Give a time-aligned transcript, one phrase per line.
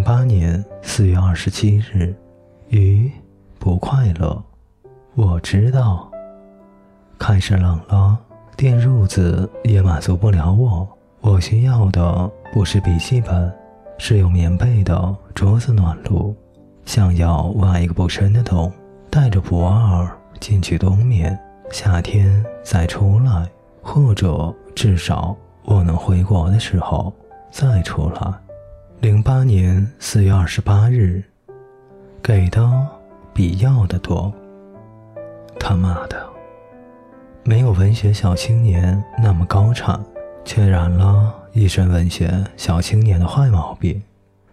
[0.00, 2.14] 零八年四月二十七日，
[2.70, 3.12] 鱼
[3.58, 4.42] 不快乐。
[5.14, 6.10] 我知道，
[7.18, 8.18] 开始冷了，
[8.56, 10.88] 电褥子也满足不了我。
[11.20, 13.52] 我需要的不是笔记本，
[13.98, 16.34] 是有棉被的桌子暖炉。
[16.86, 18.72] 想要挖一个不深的洞，
[19.10, 21.38] 带着不二进去冬眠，
[21.70, 23.46] 夏天再出来，
[23.82, 27.12] 或者至少我能回国的时候
[27.50, 28.32] 再出来。
[29.00, 31.24] 零八年四月二十八日，
[32.22, 32.86] 给的
[33.32, 34.30] 比要的多。
[35.58, 36.28] 他妈的，
[37.42, 39.98] 没有文学小青年那么高产，
[40.44, 44.02] 却染了一身文学小青年的坏毛病。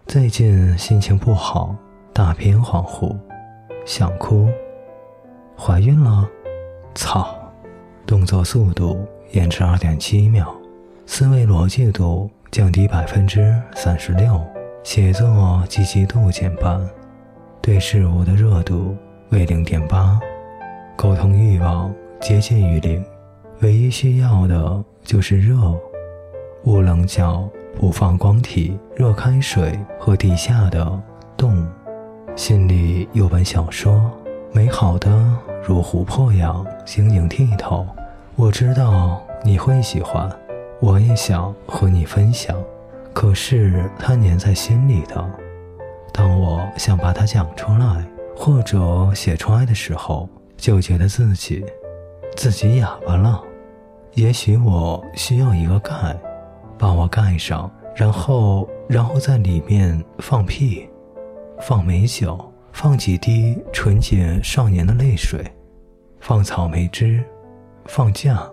[0.06, 1.76] 最近心情不好，
[2.14, 3.14] 大片恍惚，
[3.84, 4.48] 想哭。
[5.58, 6.26] 怀孕了？
[6.94, 7.36] 操！
[8.06, 10.50] 动作速度延迟二点七秒，
[11.04, 12.30] 思维逻辑度。
[12.50, 14.40] 降低百分之三十六，
[14.82, 16.80] 写作积极度减半，
[17.60, 18.96] 对事物的热度
[19.30, 20.18] 为零点八，
[20.96, 23.04] 沟通欲望接近于零，
[23.60, 25.56] 唯一需要的就是热。
[26.64, 31.00] 无棱角不放光体，热开水和地下的
[31.36, 31.66] 洞。
[32.34, 34.10] 心里有本小说，
[34.52, 35.08] 美好的
[35.62, 37.86] 如琥珀样晶莹剔透。
[38.36, 40.30] 我知道你会喜欢。
[40.80, 42.56] 我也想和你分享，
[43.12, 45.28] 可是它粘在心里的。
[46.12, 48.04] 当我想把它讲出来
[48.36, 51.64] 或者写出来的时候，就觉得自己
[52.36, 53.42] 自己哑巴了。
[54.14, 56.16] 也许我需要一个盖，
[56.78, 60.88] 把我盖上，然后然后在里面放屁，
[61.60, 65.44] 放美酒，放几滴纯洁少年的泪水，
[66.20, 67.22] 放草莓汁，
[67.86, 68.48] 放酱。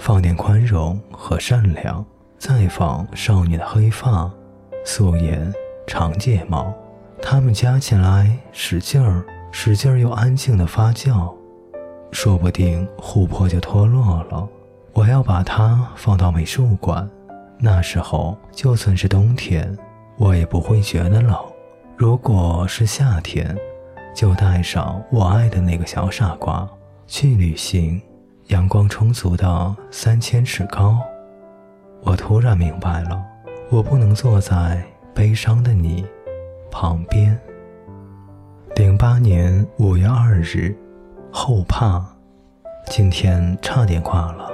[0.00, 2.02] 放点宽容和善良，
[2.38, 4.28] 再放少女的黑发、
[4.82, 5.52] 素颜、
[5.86, 6.72] 长睫毛，
[7.20, 9.22] 它们加起来使劲儿、
[9.52, 11.30] 使劲儿又安静的发酵，
[12.12, 14.48] 说不定琥珀就脱落了。
[14.94, 17.08] 我要把它放到美术馆，
[17.58, 19.76] 那时候就算是冬天，
[20.16, 21.36] 我也不会觉得冷。
[21.94, 23.54] 如果是夏天，
[24.14, 26.66] 就带上我爱的那个小傻瓜
[27.06, 28.00] 去旅行。
[28.50, 30.98] 阳光充足的三千尺高，
[32.02, 33.22] 我突然明白了，
[33.70, 34.84] 我不能坐在
[35.14, 36.04] 悲伤的你
[36.68, 37.38] 旁边。
[38.74, 40.76] 零八年五月二日，
[41.30, 42.04] 后怕，
[42.86, 44.50] 今天差点挂了。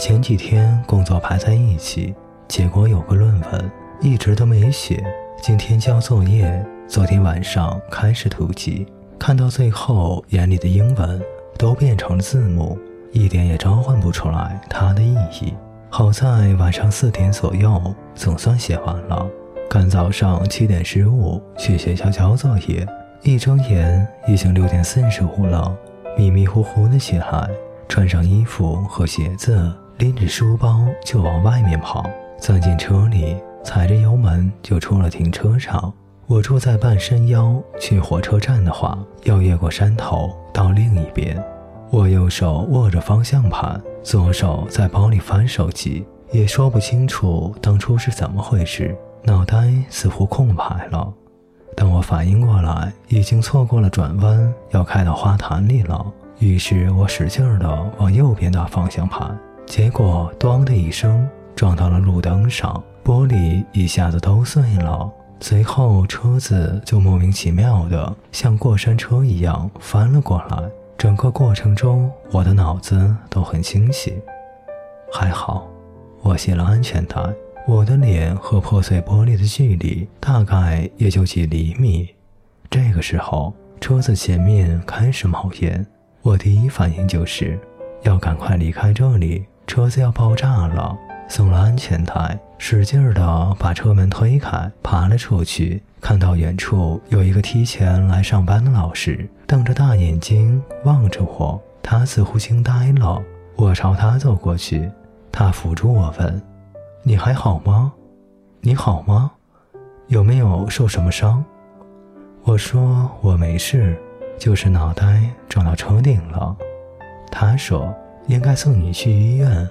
[0.00, 2.12] 前几天工作排在一起，
[2.48, 5.00] 结果有个论文一直都没写，
[5.40, 8.84] 今天交作业，昨天晚上开始突击，
[9.16, 11.22] 看到最后，眼里的英文
[11.56, 12.76] 都变成了字母。
[13.12, 15.54] 一点也召唤不出来它的意义。
[15.90, 17.80] 好在晚上四点左右
[18.14, 19.26] 总算写完了，
[19.70, 22.86] 赶早上七点十五去学校交作业。
[23.22, 25.74] 一睁眼已经六点四十五了，
[26.16, 27.48] 迷迷糊糊的起来，
[27.88, 32.08] 穿上衣服和鞋子，拎着书包就往外面跑。
[32.38, 35.92] 钻进车里，踩着油门就出了停车场。
[36.26, 41.42] 我住在半山腰，去火车站的话要越过山头到另一边。
[41.90, 48.94] 我右手握着方向盘，左手在包里翻手机，也说不清楚当初是怎么回事，
[49.24, 51.10] 脑袋似乎空白了。
[51.74, 56.04] 等我反应过来，已经错过了转弯，要开到花坛里了。
[56.38, 65.10] 于是我使劲儿地往右边打方向盘，结果“咣”的一声撞到了路灯上，玻璃一下子都碎了。
[65.40, 70.58] 随后车子就莫名其妙地像过山车一样翻了过来。
[71.08, 74.20] 整个过程中，我的脑子都很清晰。
[75.10, 75.66] 还好，
[76.20, 77.16] 我系了安全带。
[77.66, 82.10] 我的脸和破碎玻璃的距离大概也就几厘米。
[82.68, 85.86] 这个时候，车子前面开始冒烟。
[86.20, 87.58] 我第一反应就是
[88.02, 90.94] 要赶快离开这里，车子要爆炸了。
[91.28, 95.82] 松了安全带，使劲儿地把车门推开，爬了出去。
[96.00, 101.60] 看到远处有一个提前来上班的老师，瞪着大眼睛望着我。
[101.82, 103.22] 他似乎惊呆了。
[103.56, 104.90] 我朝他走过去，
[105.30, 106.42] 他扶住我问
[107.02, 107.92] ：“你还好吗？
[108.60, 109.32] 你好吗？
[110.06, 111.44] 有没有受什么伤？”
[112.44, 113.96] 我说：“我没事，
[114.38, 116.56] 就是脑袋撞到车顶了。”
[117.30, 117.92] 他说
[118.28, 119.68] ：“应该送你去医院。”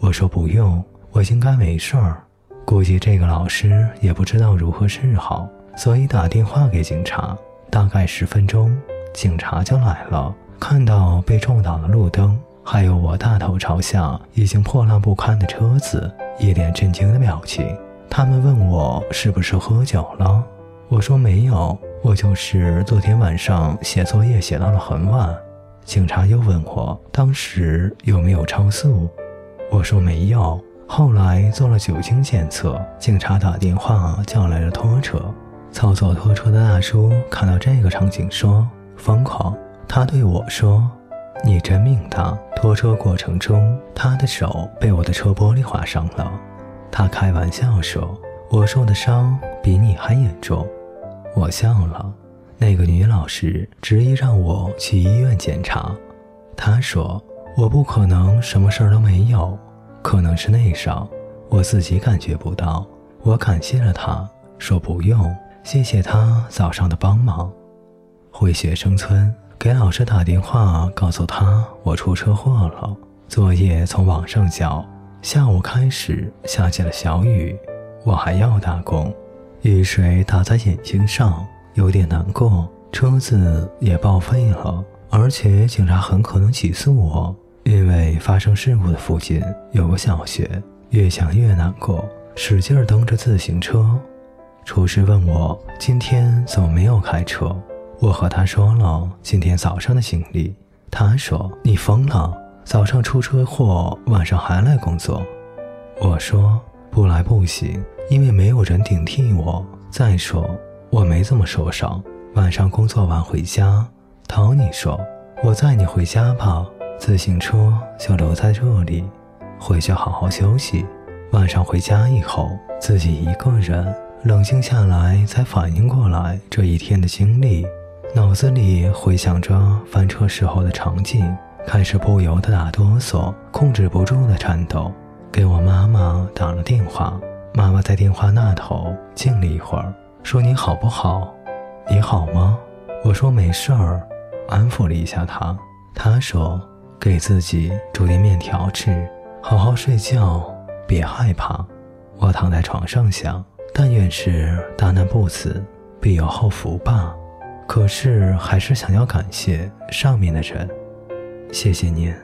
[0.00, 0.82] 我说：“不用，
[1.12, 2.22] 我应该没事儿。”
[2.66, 7.36] 估计这个老师也不知道如何是好，所以打电话给警察。
[7.70, 8.74] 大概十分钟，
[9.12, 10.34] 警察就来了。
[10.60, 17.76] 看到被撞倒的路灯，还有我大头朝下、已经破烂不堪的车子，一脸震惊的表情。
[18.08, 20.42] 他们问我是不是喝酒了，
[20.88, 25.36] 我说没有，我就是昨天晚上写作业写到了很晚。
[25.84, 29.08] 警察又问我当时有没有超速，
[29.70, 30.62] 我说没有。
[30.86, 35.18] 后来做了酒精检测，警察打电话叫来了拖车。
[35.72, 39.56] 操作拖车的大叔看到这个场景说：“疯狂。”
[39.88, 40.88] 他对我说
[41.42, 46.30] ：“你真命大。”拖车过程中，他的手被我的车玻璃划伤了。
[46.92, 48.16] 他开玩笑说
[48.50, 50.66] ：“我受的伤比你还严重。”
[51.34, 52.12] 我笑了。
[52.56, 55.92] 那个女老师执意让我去医院检查。
[56.56, 57.20] 她说
[57.56, 59.56] ：“我不可能什么事儿都没有，
[60.02, 61.08] 可能是内伤，
[61.48, 62.84] 我自己感觉不到。”
[63.22, 64.28] 我感谢了他，
[64.58, 67.50] 说不用，谢谢他早上的帮忙。
[68.30, 72.94] 回学生村给老师打电话，告诉他我出车祸了，
[73.26, 74.84] 作业从网上交。
[75.22, 77.58] 下午开始下起了小雨，
[78.04, 79.10] 我还要打工，
[79.62, 81.46] 雨水打在眼睛上。
[81.72, 87.34] 有点难过，车子也报废了，而且警察很可能起诉我，
[87.96, 89.42] 为发生事故的附近
[89.72, 90.62] 有个小学。
[90.90, 93.98] 越想越难过，使劲蹬着自行车。
[94.64, 97.56] 厨师问我今天怎么没有开车，
[97.98, 100.54] 我和他说了今天早上的行李。
[100.90, 102.32] 他说你疯了，
[102.64, 105.22] 早上出车祸，晚上还来工作。
[106.00, 106.60] 我说
[106.90, 109.64] 不来不行，因为没有人顶替我。
[109.90, 110.48] 再说。
[110.90, 112.00] 我没怎么受伤，
[112.34, 113.84] 晚上工作完回家
[114.28, 115.00] ，Tony 说
[115.42, 116.64] ：“我载你回家吧，
[116.98, 119.04] 自行车就留在这里，
[119.58, 120.84] 回去好好休息。”
[121.32, 122.50] 晚上回家以后，
[122.80, 123.92] 自己一个人
[124.22, 127.66] 冷静下来，才反应过来这一天的经历，
[128.14, 129.58] 脑子里回想着
[129.90, 131.36] 翻车时候的场景，
[131.66, 134.92] 开始不由得打哆嗦，控制不住的颤抖。
[135.32, 137.20] 给我妈妈打了电话，
[137.52, 139.92] 妈妈在电话那头静了一会儿。
[140.22, 141.34] 说你好不好？
[141.90, 142.56] 你好吗？
[143.04, 144.00] 我说没事儿，
[144.48, 145.58] 安抚了一下她，
[145.94, 146.60] 她说
[147.00, 149.08] 给自己煮点面条吃，
[149.42, 150.54] 好好睡觉，
[150.86, 151.64] 别害怕。
[152.18, 153.44] 我躺在床上想，
[153.74, 155.62] 但愿是大难不死，
[156.00, 157.14] 必有后福吧。
[157.66, 160.68] 可是还是想要感谢上面的人，
[161.52, 162.14] 谢谢您。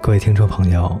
[0.00, 1.00] 各位听众朋友，